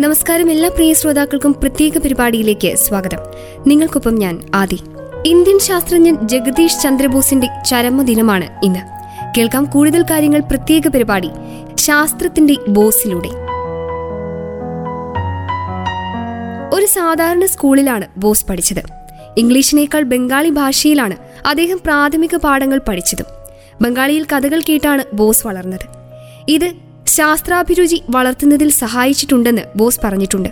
[0.00, 3.18] നമസ്കാരം എല്ലാ പ്രിയ ശ്രോതാക്കൾക്കും പ്രത്യേക പരിപാടിയിലേക്ക് സ്വാഗതം.
[3.66, 4.80] നിങ്ങൾക്കൊപ്പം ഞാൻ ആദി.
[5.26, 8.78] ഇന്ത്യൻ ശാസ്ത്രജ്ഞൻ ജഗദീഷ് ചന്ദ്രബോസിന്റെ ചരമദിനമാണ് ഇന്ന്.
[9.38, 11.30] കേൾക്കാം കൂടുതൽ കാര്യങ്ങൾ പ്രത്യേക പരിപാടി
[11.74, 13.28] ശാസ്ത്രത്തിന്റെ ബോസിലൂടെ.
[16.74, 18.82] ഒരു സാധാരണ സ്കൂളിലാണ് ബോസ് പഠിച്ചത്.
[19.36, 23.26] ഇംഗ്ലീഷിനേക്കാൾ ബംഗാളി ഭാഷയിലാണ് അദ്ദേഹം പ്രാഥമിക പാഠങ്ങൾ പഠിച്ചതും.
[23.80, 25.86] ബംഗാളിയിൽ കഥകൾ കേട്ടാണ് ബോസ് വളർന്നത്.
[26.48, 30.48] ഇത് ശാസ്ത്രാഭിരുചി വളർത്തുന്നതിൽ സഹായിച്ചിട്ടുണ്ടെന്ന് ബോസ് പറഞ്ഞിട്ടുണ്ട്.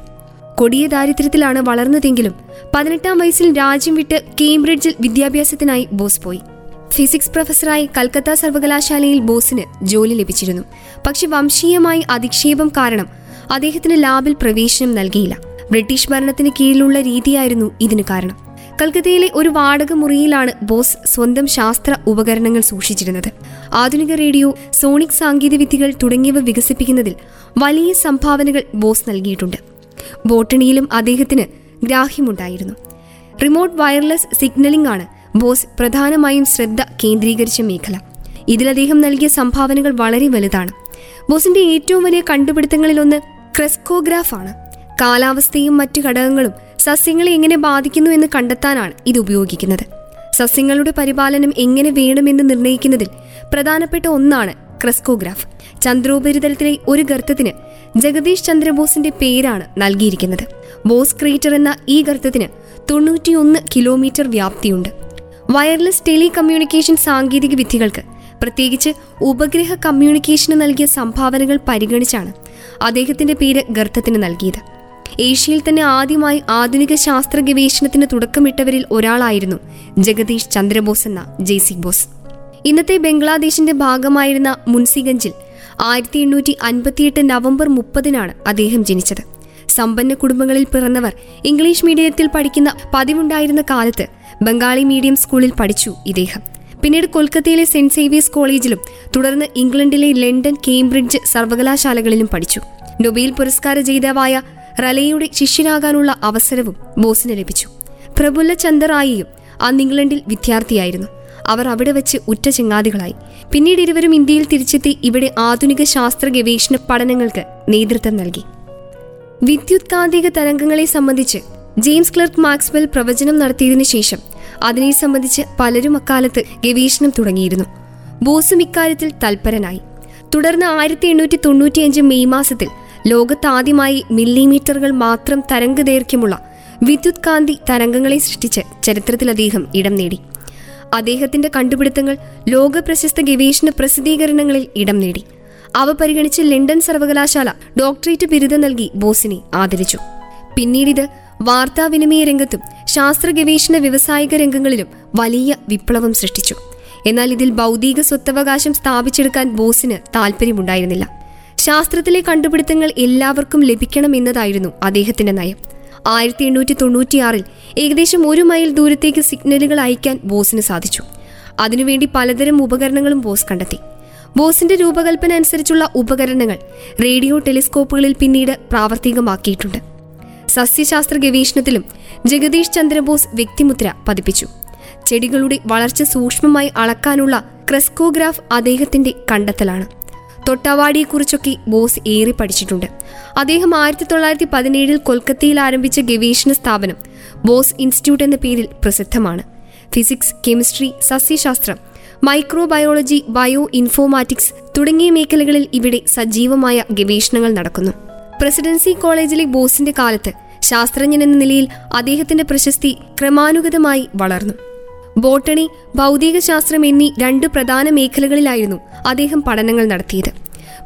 [0.55, 2.35] കൊടിയ ദാരിദ്ര്യത്തിലാണ് വളർന്നതെങ്കിലും
[2.75, 6.41] പതിനെട്ടാം വയസ്സിൽ രാജ്യം വിട്ട് കേംബ്രിഡ്ജിൽ വിദ്യാഭ്യാസത്തിനായി ബോസ് പോയി.
[6.91, 10.63] ഫിസിക്സ് പ്രൊഫസറായി കൽക്കത്ത സർവകലാശാലയിൽ ബോസിന് ജോലി ലഭിച്ചിരുന്നു.
[11.07, 13.09] പക്ഷെ വംശീയമായി അധിക്ഷേപം കാരണം
[13.53, 15.37] അദ്ദേഹത്തിന് ലാബിൽ പ്രവേശനം നൽകിയില്ല.
[15.71, 18.48] ബ്രിട്ടീഷ് ഭരണത്തിന് കീഴിലുള്ള രീതിയായിരുന്നു ഇതിന് കാരണം.
[18.81, 23.33] കൽക്കത്തയിലെ ഒരു വാടക മുറിയിലാണ് ബോസ് സ്വന്തം ശാസ്ത്ര ഉപകരണങ്ങൾ സൂക്ഷിച്ചിരുന്നത്.
[23.73, 27.15] ആധുനിക റേഡിയോ സോണിക് സാങ്കേതികവിദ്യകൾ തുടങ്ങിയവ വികസിപ്പിക്കുന്നതിൽ
[27.59, 29.57] വലിയ സംഭാവനകൾ ബോസ് നൽകിയിട്ടുണ്ട്.
[30.27, 31.45] ബോട്ടണിയിലും അദ്ദേഹത്തിന്
[31.87, 32.75] ഗ്രാഹ്യമുണ്ടായിരുന്നു.
[33.43, 35.07] റിമോട്ട് വയർലെസ് സിഗ്നലിംഗ് ആണ്
[35.39, 38.01] ബോസ് പ്രധാനമായും ശ്രദ്ധ കേന്ദ്രീകരിച്ച മേഖല.
[38.49, 40.73] ഇതിൽ അദ്ദേഹം നൽകിയ സംഭാവനകൾ വളരെ വലുതാണ്.
[41.31, 43.21] ബോസിന്റെ ഏറ്റവും വലിയ കണ്ടുപിടുത്തങ്ങളിലൊന്ന്
[43.57, 44.68] ക്രെസ്കോഗ്രാഫ് ആണ്
[45.01, 49.85] കാലാവസ്ഥയും മറ്റു ഘടകങ്ങളും സസ്യങ്ങളെ എങ്ങനെ ബാധിക്കുന്നു എന്ന് കണ്ടെത്താനാണ് ഇത് ഉപയോഗിക്കുന്നത്.
[50.35, 53.09] സസ്യങ്ങളുടെ പരിപാലനം എങ്ങനെ വേണമെന്ന് നിർണയിക്കുന്നതിൽ
[53.55, 55.47] പ്രധാനപ്പെട്ട ഒന്നാണ് ക്രെസ്കോഗ്രാഫ്.
[55.81, 57.53] ചന്ദ്രോപരിതലത്തിലെ ഒരു ഗർത്തത്തിന്
[57.97, 60.45] ജഗദീഷ് ചന്ദ്രബോസിന്റെ പേരാണ് നൽകിയിരിക്കുന്നത്.
[60.87, 62.49] ബോസ് ക്രീറ്റർ എന്ന ഈ ഗർത്തത്തിന്
[62.91, 64.89] തൊണ്ണൂറ്റിയൊന്ന് കിലോമീറ്റർ വ്യാപ്തിയുണ്ട്.
[65.51, 68.03] വയർലെസ് ടെലി കമ്മ്യൂണിക്കേഷൻ സാങ്കേതിക വിദ്യകൾക്ക്
[68.43, 68.91] പ്രത്യേകിച്ച്
[69.23, 72.33] ഉപഗ്രഹ കമ്മ്യൂണിക്കേഷന് നൽകിയ സംഭാവനകൾ പരിഗണിച്ചാണ്
[72.83, 74.78] അദ്ദേഹത്തിന്റെ പേര് ഗർത്തത്തിന് നൽകിയത്.
[75.21, 79.57] ഏഷ്യയിൽ തന്നെ ആദ്യമായി ആധുനിക ശാസ്ത്ര ഗവേഷണത്തിന് തുടക്കമിട്ടവരിൽ ഒരാളായിരുന്നു
[79.99, 82.09] ജഗദീഷ് ചന്ദ്രബോസ് എന്ന ജെയ്സി ബോസ്.
[82.65, 85.33] ഇന്നത്തെ ബംഗ്ലാദേശിന്റെ ഭാഗമായിരുന്ന മുൻസിഗഞ്ചിൽ
[85.81, 89.23] ആയിരത്തി എണ്ണൂറ്റി അൻപത്തിയെട്ട് നവംബർ മുപ്പതിനാണ് അദ്ദേഹം ജനിച്ചത്.
[89.69, 91.13] സമ്പന്ന കുടുംബങ്ങളിൽ പിറന്നവർ
[91.45, 94.07] ഇംഗ്ലീഷ് മീഡിയത്തിൽ പഠിക്കുന്ന പതിവുണ്ടായിരുന്ന കാലത്ത്
[94.43, 96.43] ബംഗാളി മീഡിയം സ്കൂളിൽ പഠിച്ചു ഇദ്ദേഹം.
[96.83, 98.79] പിന്നീട് കൊൽക്കത്തയിലെ സെന്റ് സേവിയേഴ്സ് കോളേജിലും
[99.17, 102.61] തുടർന്ന് ഇംഗ്ലണ്ടിലെ ലണ്ടൻ കേംബ്രിഡ്ജ് സർവകലാശാലകളിലും പഠിച്ചു.
[103.01, 104.43] നൊബേൽ പുരസ്കാര ജേതാവായ
[104.81, 107.69] റലയുടെ ശിഷ്യനാകാനുള്ള അവസരവും ബോസിന് ലഭിച്ചു.
[108.19, 109.27] പ്രഫുല്ല ചന്ദറായിയും
[109.63, 111.07] അന്ന് ഇംഗ്ലണ്ടിൽ വിദ്യാർത്ഥിയായിരുന്നു.
[111.47, 113.15] അവർ അവിടെ വെച്ച് ഉറ്റ ചെങ്ങാതികളായി.
[113.53, 118.43] പിന്നീട് ഇരുവരും ഇന്ത്യയിൽ തിരിച്ചെത്തി ഇവിടെ ആധുനിക ശാസ്ത്ര ഗവേഷണ പഠനങ്ങൾക്ക് നേതൃത്വം നൽകി.
[119.43, 121.39] വിദ്യുത്കാന്തിക തരംഗങ്ങളെ സംബന്ധിച്ച്
[121.79, 124.19] ജെയിംസ് ക്ലർക്ക് മാക്സ്വെൽ പ്രവചനം നടത്തിയതിനു ശേഷം
[124.63, 127.65] അതിനെ സംബന്ധിച്ച് പലരും അക്കാലത്ത് ഗവേഷണം തുടങ്ങിയിരുന്നു.
[128.23, 129.81] ബോസും ഇക്കാര്യത്തിൽ തൽപരനായി.
[130.35, 132.69] തുടർന്ന് ആയിരത്തി എണ്ണൂറ്റി തൊണ്ണൂറ്റിയഞ്ച് മെയ് മാസത്തിൽ
[133.07, 140.19] ലോകത്താദ്യമായി മില്ലിമീറ്ററുകൾ മാത്രം തരംഗദൈർഘ്യമുള്ള വിദ്യുത് കാന്തി തരംഗങ്ങളെ സൃഷ്ടിച്ച് ചരിത്രത്തിൽ അദ്ദേഹം ഇടം നേടി.
[140.95, 142.17] അദ്ദേഹത്തിന്റെ കണ്ടുപിടുത്തങ്ങൾ
[142.49, 145.25] ലോക പ്രശസ്ത ഗവേഷണ പ്രസിദ്ധീകരണങ്ങളിൽ ഇടം നേടി.
[145.77, 149.99] അവ പരിഗണിച്ച് ലണ്ടൻ സർവകലാശാല ഡോക്ടറേറ്റ് ബിരുദം നൽകി ബോസിനെ ആദരിച്ചു.
[150.57, 151.09] പിന്നീട് ഇത്
[151.43, 156.55] വാർത്താവിനിമയ രംഗത്തും ശാസ്ത്ര ഗവേഷണ വ്യവസായിക രംഗങ്ങളിലും വലിയ വിപ്ലവം സൃഷ്ടിച്ചു.
[157.07, 161.18] എന്നാൽ ഇതിൽ ഭൗതിക സ്വത്തവകാശം സ്ഥാപിച്ചെടുക്കാൻ ബോസിന് താല്പര്യമുണ്ടായിരുന്നില്ല
[161.59, 165.57] ശാസ്ത്രത്തിലെ കണ്ടുപിടുത്തങ്ങൾ എല്ലാവർക്കും ലഭിക്കണം എന്നതായിരുന്നു അദ്ദേഹത്തിന്റെ നയം.
[166.07, 167.45] ആയിരത്തി എണ്ണൂറ്റി തൊണ്ണൂറ്റിയാറിൽ
[167.79, 171.03] ഏകദേശം ഒരു മൈൽ ദൂരത്തേക്ക് സിഗ്നലുകൾ അയക്കാൻ ബോസിന് സാധിച്ചു.
[171.61, 173.79] അതിനുവേണ്ടി പലതരം ഉപകരണങ്ങളും ബോസ് കണ്ടെത്തി.
[174.37, 176.59] ബോസിന്റെ രൂപകൽപ്പന അനുസരിച്ചുള്ള ഉപകരണങ്ങൾ
[177.05, 179.79] റേഡിയോ ടെലിസ്കോപ്പുകളിൽ പിന്നീട് പ്രാവർത്തികമാക്കിയിട്ടുണ്ട്.
[180.49, 181.85] സസ്യശാസ്ത്ര ഗവേഷണത്തിലും
[182.27, 184.47] ജഗദീഷ് ചന്ദ്രബോസ് വ്യക്തിമുദ്ര പതിപ്പിച്ചു.
[185.07, 189.98] ചെടികളുടെ വളർച്ച സൂക്ഷ്മമായി അളക്കാനുള്ള ക്രെസ്കോഗ്രാഫ് അദ്ദേഹത്തിന്റെ കണ്ടെത്തലാണ്.
[190.49, 192.87] തൊട്ടാവാടിയെക്കുറിച്ചൊക്കെ ബോസ് ഏറെ പഠിച്ചിട്ടുണ്ട്.
[193.37, 196.97] അദ്ദേഹം ആയിരത്തി തൊള്ളായിരത്തി പതിനേഴിൽ കൊൽക്കത്തയിൽ ആരംഭിച്ച ഗവേഷണ സ്ഥാപനം
[197.45, 199.43] ബോസ് ഇൻസ്റ്റിറ്റ്യൂട്ട് എന്ന പേരിൽ പ്രസിദ്ധമാണ്.
[199.95, 201.77] ഫിസിക്സ് കെമിസ്ട്രി സസ്യശാസ്ത്രം
[202.25, 207.93] മൈക്രോബയോളജി ബയോ ഇൻഫോമാറ്റിക്സ് തുടങ്ങിയ മേഖലകളിൽ ഇവിടെ സജീവമായ ഗവേഷണങ്ങൾ നടക്കുന്നു.
[208.43, 210.33] പ്രസിഡൻസി കോളേജിലെ ബോസിന്റെ കാലത്ത്
[210.63, 214.55] ശാസ്ത്രജ്ഞൻ എന്ന നിലയിൽ അദ്ദേഹത്തിന്റെ പ്രശസ്തി ക്രമാനുഗതമായി വളർന്നു.
[215.19, 220.31] ബോട്ടണി ഭൗതികശാസ്ത്രം എന്നീ രണ്ട് പ്രധാന മേഖലകളിലായിരുന്നു അദ്ദേഹം പഠനങ്ങൾ നടത്തിയത്.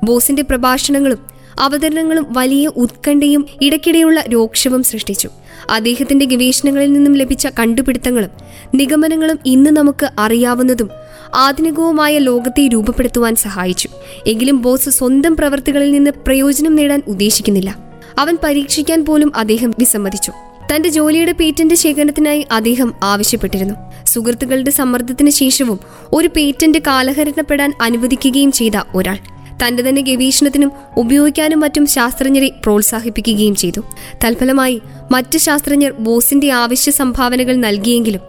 [0.05, 1.19] ബോസിന്റെ പ്രഭാഷണങ്ങളും
[1.61, 5.29] അവതരണങ്ങളും വലിയ ഉത്കണ്ഠയും ഇടയ്ക്കിടെയുള്ള രോക്ഷവും സൃഷ്ടിച്ചു.
[5.71, 8.31] അദ്ദേഹത്തിന്റെ ഗവേഷണങ്ങളിൽ നിന്നും ലഭിച്ച കണ്ടുപിടുത്തങ്ങളും
[8.75, 10.91] നിഗമനങ്ങളും ഇന്ന് നമുക്ക് അറിയാവുന്നതും
[11.35, 13.89] ആധുനികവുമായ ലോകത്തെ രൂപപ്പെടുത്തുവാൻ സഹായിച്ചു.
[14.27, 17.79] എങ്കിലും ബോസ് സ്വന്തം പ്രവൃത്തികളിൽ നിന്ന് പ്രയോജനം നേടാൻ ഉദ്ദേശിക്കുന്നില്ല.
[18.19, 20.33] അവൻ പരീക്ഷിക്കാൻ പോലും അദ്ദേഹം വിസമ്മതിച്ചു.
[20.73, 23.75] തന്റെ ജോലിയുടെ പേറ്റന്റ് ശേഖരണത്തിനായി അദ്ദേഹം ആവശ്യപ്പെട്ടിരുന്നു.
[24.07, 25.81] സുഹൃത്തുക്കളുടെ സമ്മർദ്ദത്തിന് ശേഷവും
[26.13, 29.19] ഒരു പേറ്റന്റ് കാലഹരണപ്പെടാൻ അനുവദിക്കുകയും ചെയ്ത ഒരാൾ
[29.67, 33.81] തന്റെ തന്നെ ഗവേഷണത്തിനും ഉപയോഗിക്കാനും മറ്റും ശാസ്ത്രജ്ഞരെ പ്രോത്സാഹിപ്പിക്കുകയും ചെയ്തു.
[34.25, 34.81] തൽഫലമായി
[35.13, 38.21] മറ്റ് ശാസ്ത്രജ്ഞർ ബോസിന്റെ ആവശ്യ സംഭാവനകൾ നൽകിയെങ്കിലും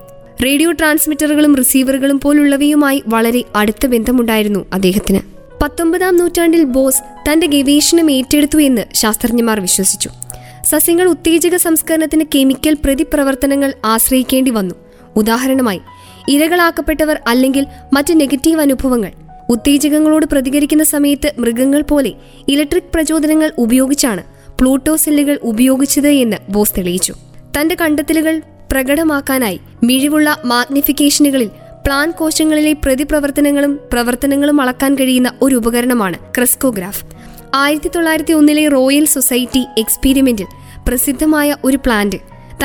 [0.43, 5.19] റേഡിയോ ട്രാൻസ്മിറ്ററുകളും റിസീവറുകളും പോലുള്ളവയുമായി വളരെ അടുത്ത ബന്ധമുണ്ടായിരുന്നു അദ്ദേഹത്തിന്.
[5.63, 10.09] പത്തൊമ്പതാം നൂറ്റാണ്ടിൽ ബോസ് തന്റെ ഗവേഷണം ഏറ്റെടുത്തു എന്ന് ശാസ്ത്രജ്ഞന്മാർ വിശ്വസിച്ചു.
[10.65, 14.75] സസ്യങ്ങൾ ഉത്തേജക സംസ്കരണത്തിന് കെമിക്കൽ പ്രതിപ്രവർത്തനങ്ങൾ ആശ്രയിക്കേണ്ടി വന്നു.
[15.15, 15.81] ഉദാഹരണമായി
[16.29, 19.11] ഇരകളാക്കപ്പെട്ടവർ അല്ലെങ്കിൽ മറ്റ് നെഗറ്റീവ് അനുഭവങ്ങൾ.
[19.49, 22.13] ഉത്തേജകങ്ങളോട് പ്രതികരിക്കുന്ന സമയത്ത് മൃഗങ്ങൾ പോലെ
[22.47, 24.23] ഇലക്ട്രിക് പ്രചോദനങ്ങൾ ഉപയോഗിച്ചാണ്
[24.59, 27.13] പ്ലൂട്ടോ സെല്ലുകൾ ഉപയോഗിച്ചത് എന്ന് ബോസ് തെളിയിച്ചു.
[27.59, 31.49] തന്റെ കണ്ടെത്തലുകൾ പ്രകടമാക്കാനായി മിഴിവുള്ള മാഗ്നിഫിക്കേഷനുകളിൽ
[31.85, 37.12] പ്ലാൻ കോശങ്ങളിലെ പ്രതിപ്രവർത്തനങ്ങളും പ്രവർത്തനങ്ങളും അളക്കാൻ കഴിയുന്ന ഒരു ഉപകരണമാണ് ക്രെസ്കോഗ്രാഫ്.
[37.55, 40.45] ആയിരത്തി തൊള്ളായിരത്തി ഒന്നിലെ റോയൽ സൊസൈറ്റി എക്സ്പീരിമെന്റിൽ
[40.87, 42.15] പ്രസിദ്ധമായ ഒരു പ്ലാന്റ്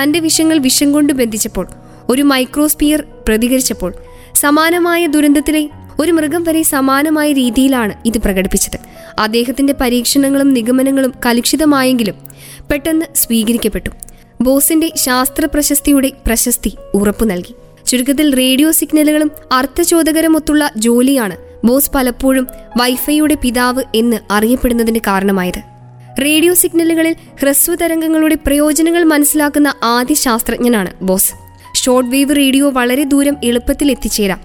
[0.01, 1.67] തന്റെ വിഷങ്ങൾ വിഷം കൊണ്ട് ബന്ധിച്ചപ്പോൾ
[2.09, 3.93] ഒരു മൈക്രോസ്പിയർ പ്രതികരിച്ചപ്പോൾ
[4.35, 5.71] സമാനമായ ദുരന്തത്തിലെ
[6.01, 8.79] ഒരു മൃഗം വരെ സമാനമായ രീതിയിലാണ് ഇത് പ്രകടിപ്പിച്ചത്.
[9.19, 12.15] അദ്ദേഹത്തിന്റെ പരീക്ഷണങ്ങളും നിഗമനങ്ങളും കലുഷിതമായെങ്കിലും
[12.71, 13.91] പെട്ടെന്ന് സ്വീകരിക്കപ്പെട്ടു.
[14.41, 17.55] ബോസിന്റെ ശാസ്ത്ര പ്രശസ്തിയുടെ പ്രശസ്തി ഉറപ്പു നൽകി
[17.87, 22.47] ചുരുക്കത്തിൽ റേഡിയോ സിഗ്നലുകളും അർത്ഥചോദകരമൊത്തുള്ള ജോലിയാണ് ബോസ് പലപ്പോഴും
[22.77, 25.63] വൈഫൈയുടെ പിതാവ് എന്ന് അറിയപ്പെടുന്നതിന് കാരണമായത്.
[26.23, 31.33] റേഡിയോ സിഗ്നലുകളിൽ ഹ്രസ്വ തരംഗങ്ങളുടെ പ്രയോജനങ്ങൾ മനസ്സിലാക്കുന്ന ആദ്യ ശാസ്ത്രജ്ഞനാണ് ബോസ്.
[31.75, 34.41] ഷോർട്ട് വേവ് റേഡിയോ വളരെ ദൂരം എളുപ്പത്തിൽ എത്തിച്ചേരാം.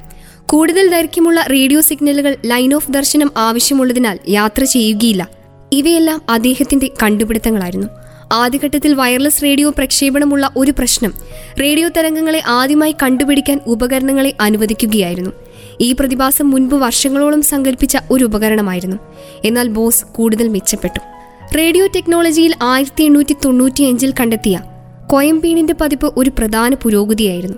[0.49, 5.27] കൂടുതൽ ദൈർഘ്യമുള്ള റേഡിയോ സിഗ്നലുകൾ ലൈൻ ഓഫ് ദർശനം ആവശ്യമുള്ളതിനാൽ യാത്ര ചെയ്യുകയില്ല.
[5.71, 7.87] ഇവയെല്ലാം അദ്ദേഹത്തിന്റെ കണ്ടുപിടുത്തങ്ങളായിരുന്നു.
[8.31, 11.13] ആദ്യഘട്ടത്തിൽ വയർലെസ് റേഡിയോ പ്രക്ഷേപണമുള്ള ഒരു പ്രശ്നം
[11.61, 15.31] റേഡിയോ തരംഗങ്ങളെ ആദ്യമായി കണ്ടുപിടിക്കാൻ ഉപകരണങ്ങളെ അനുവദിക്കുകയായിരുന്നു.
[15.81, 18.97] ഈ പ്രതിഭാസം മുൻപ് വർഷങ്ങളോളം സങ്കല്പിച്ച ഒരു ഉപകരണമായിരുന്നു.
[19.45, 20.99] എന്നാൽ ബോസ് കൂടുതൽ മെച്ചപ്പെട്ടു.
[21.57, 24.59] റേഡിയോ ടെക്നോളജിയിൽ ആയിരത്തി എണ്ണൂറ്റി തൊണ്ണൂറ്റിയഞ്ചിൽ കണ്ടെത്തിയ
[25.07, 27.57] കോയമ്പീണിന്റെ പതിപ്പ് ഒരു പ്രധാന പുരോഗതിയായിരുന്നു.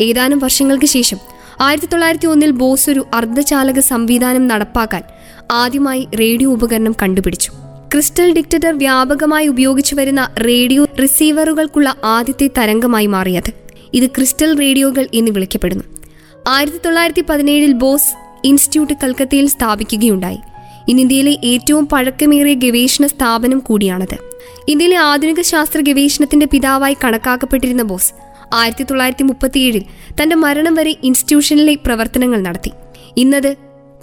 [0.00, 1.18] ഏതാനും വർഷങ്ങൾക്ക് ശേഷം
[1.60, 5.02] ആയിരത്തി തൊള്ളായിരത്തി ഒന്നിൽ ബോസ് ഒരു അർദ്ധചാലക സംവിധാനം നടപ്പാക്കാൻ
[5.50, 7.52] ആദ്യമായി റേഡിയോ ഉപകരണം കണ്ടുപിടിച്ചു.
[7.92, 13.52] ക്രിസ്റ്റൽ ഡിക്റ്റർ വ്യാപകമായി ഉപയോഗിച്ചു വരുന്ന റേഡിയോ റിസീവറുകൾക്കുള്ള ആദ്യത്തെ തരംഗമായി മാറിയത്.
[13.92, 15.84] ഇത് ക്രിസ്റ്റൽ റേഡിയോകൾ എന്ന് വിളിക്കപ്പെടുന്നു.
[16.48, 20.38] ആയിരത്തി തൊള്ളായിരത്തി പതിനേഴിൽ ബോസ് ഇൻസ്റ്റിറ്റ്യൂട്ട് കൽക്കത്തയിൽ സ്ഥാപിക്കുകയുണ്ടായി.
[20.88, 24.18] ഇന്ന് ഇന്ത്യയിലെ ഏറ്റവും പഴക്കമേറിയ ഗവേഷണ സ്ഥാപനം കൂടിയാണത്.
[24.68, 28.12] ഇന്ത്യയിലെ ആധുനിക ശാസ്ത്ര ഗവേഷണത്തിന്റെ പിതാവായി കണക്കാക്കപ്പെട്ടിരുന്ന ബോസ്
[28.54, 29.82] ആയിരത്തി തൊള്ളായിരത്തി മുപ്പത്തിയേഴിൽ
[30.22, 32.70] തന്റെ മരണം വരെ ഇൻസ്റ്റിറ്റ്യൂഷനിലെ പ്രവർത്തനങ്ങൾ നടത്തി.
[33.16, 33.56] ഇന്നത്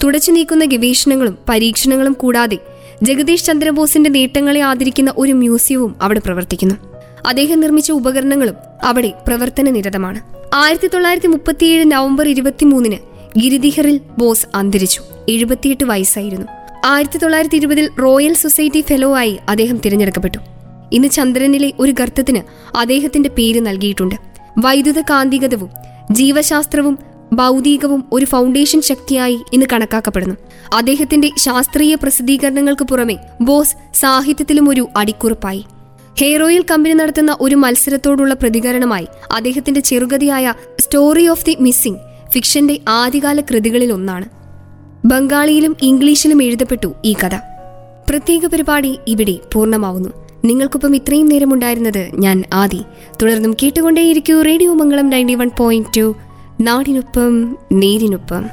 [0.03, 2.57] തുടച്ചു നീക്കുന്ന ഗവേഷണങ്ങളും പരീക്ഷണങ്ങളും കൂടാതെ
[3.03, 6.75] ജഗദീഷ് ചന്ദ്രബോസിന്റെ നേട്ടങ്ങളെ ആദരിക്കുന്ന ഒരു മ്യൂസിയവും അവിടെ പ്രവർത്തിക്കുന്നു.
[7.27, 12.96] അദ്ദേഹം നിർമ്മിച്ച ഉപകരണങ്ങളും അവിടെ പ്രവർത്തന നിരതമാണ് ആയിരത്തി തൊള്ളായിരത്തി മുപ്പത്തിയേഴ് നവംബർ ഇരുപത്തിമൂന്നിന്
[13.40, 15.01] ഗിരിദിഹറിൽ ബോസ് അന്തരിച്ചു.
[15.30, 16.48] എഴുപത്തിയെട്ട് വയസ്സായിരുന്നു.
[16.86, 20.38] ആയിരത്തി തൊള്ളായിരത്തി ഇരുപതിൽ റോയൽ സൊസൈറ്റി ഫെലോ ആയി അദ്ദേഹം തിരഞ്ഞെടുക്കപ്പെട്ടു.
[20.92, 22.42] ഇന്ന് ചന്ദ്രനിലെ ഒരു ഗർത്തത്തിന്
[22.78, 24.16] അദ്ദേഹത്തിന്റെ പേര് നൽകിയിട്ടുണ്ട്.
[24.57, 25.69] വൈദ്യുത കാന്തികതവും
[26.12, 27.00] ജീവശാസ്ത്രവും
[27.34, 30.36] ഭൗതികവും ഒരു ഫൗണ്ടേഷൻ ശക്തിയായി ഇന്ന് കണക്കാക്കപ്പെടുന്നു.
[30.74, 35.66] അദ്ദേഹത്തിന്റെ ശാസ്ത്രീയ പ്രസിദ്ധീകരണങ്ങൾക്ക് പുറമെ ബോസ് സാഹിത്യത്തിലും ഒരു അടിക്കുറിപ്പായി.
[36.19, 42.00] ഹെയർ ഓയിൽ കമ്പനി നടത്തുന്ന ഒരു മത്സരത്തോടുള്ള പ്രതികരണമായി അദ്ദേഹത്തിന്റെ ചെറുകഥയായ സ്റ്റോറി ഓഫ് ദി മിസ്സിംഗ്
[42.31, 44.25] ഫിക്ഷന്റെ ആദ്യകാല കൃതികളിൽ ഒന്നാണ്.
[45.06, 47.36] ബംഗാളിയിലും ഇംഗ്ലീഷിലും എഴുതപ്പെട്ടു ഈ കഥ.
[48.10, 50.10] പ്രത്യേക പരിപാടി ഇവിടെ പൂർണമാവുന്നു.
[50.45, 52.81] നിങ്ങൾക്കൊപ്പം ഇത്രയും നേരമുണ്ടായിരുന്നത് ഞാൻ ആദി.
[53.22, 56.15] തുടർന്നും കേട്ടുകൊണ്ടേയിരിക്കൂ radio Mangalam ninety one point two.
[56.62, 58.50] നാടിനൊപ്പം നേരിനൊപ്പം.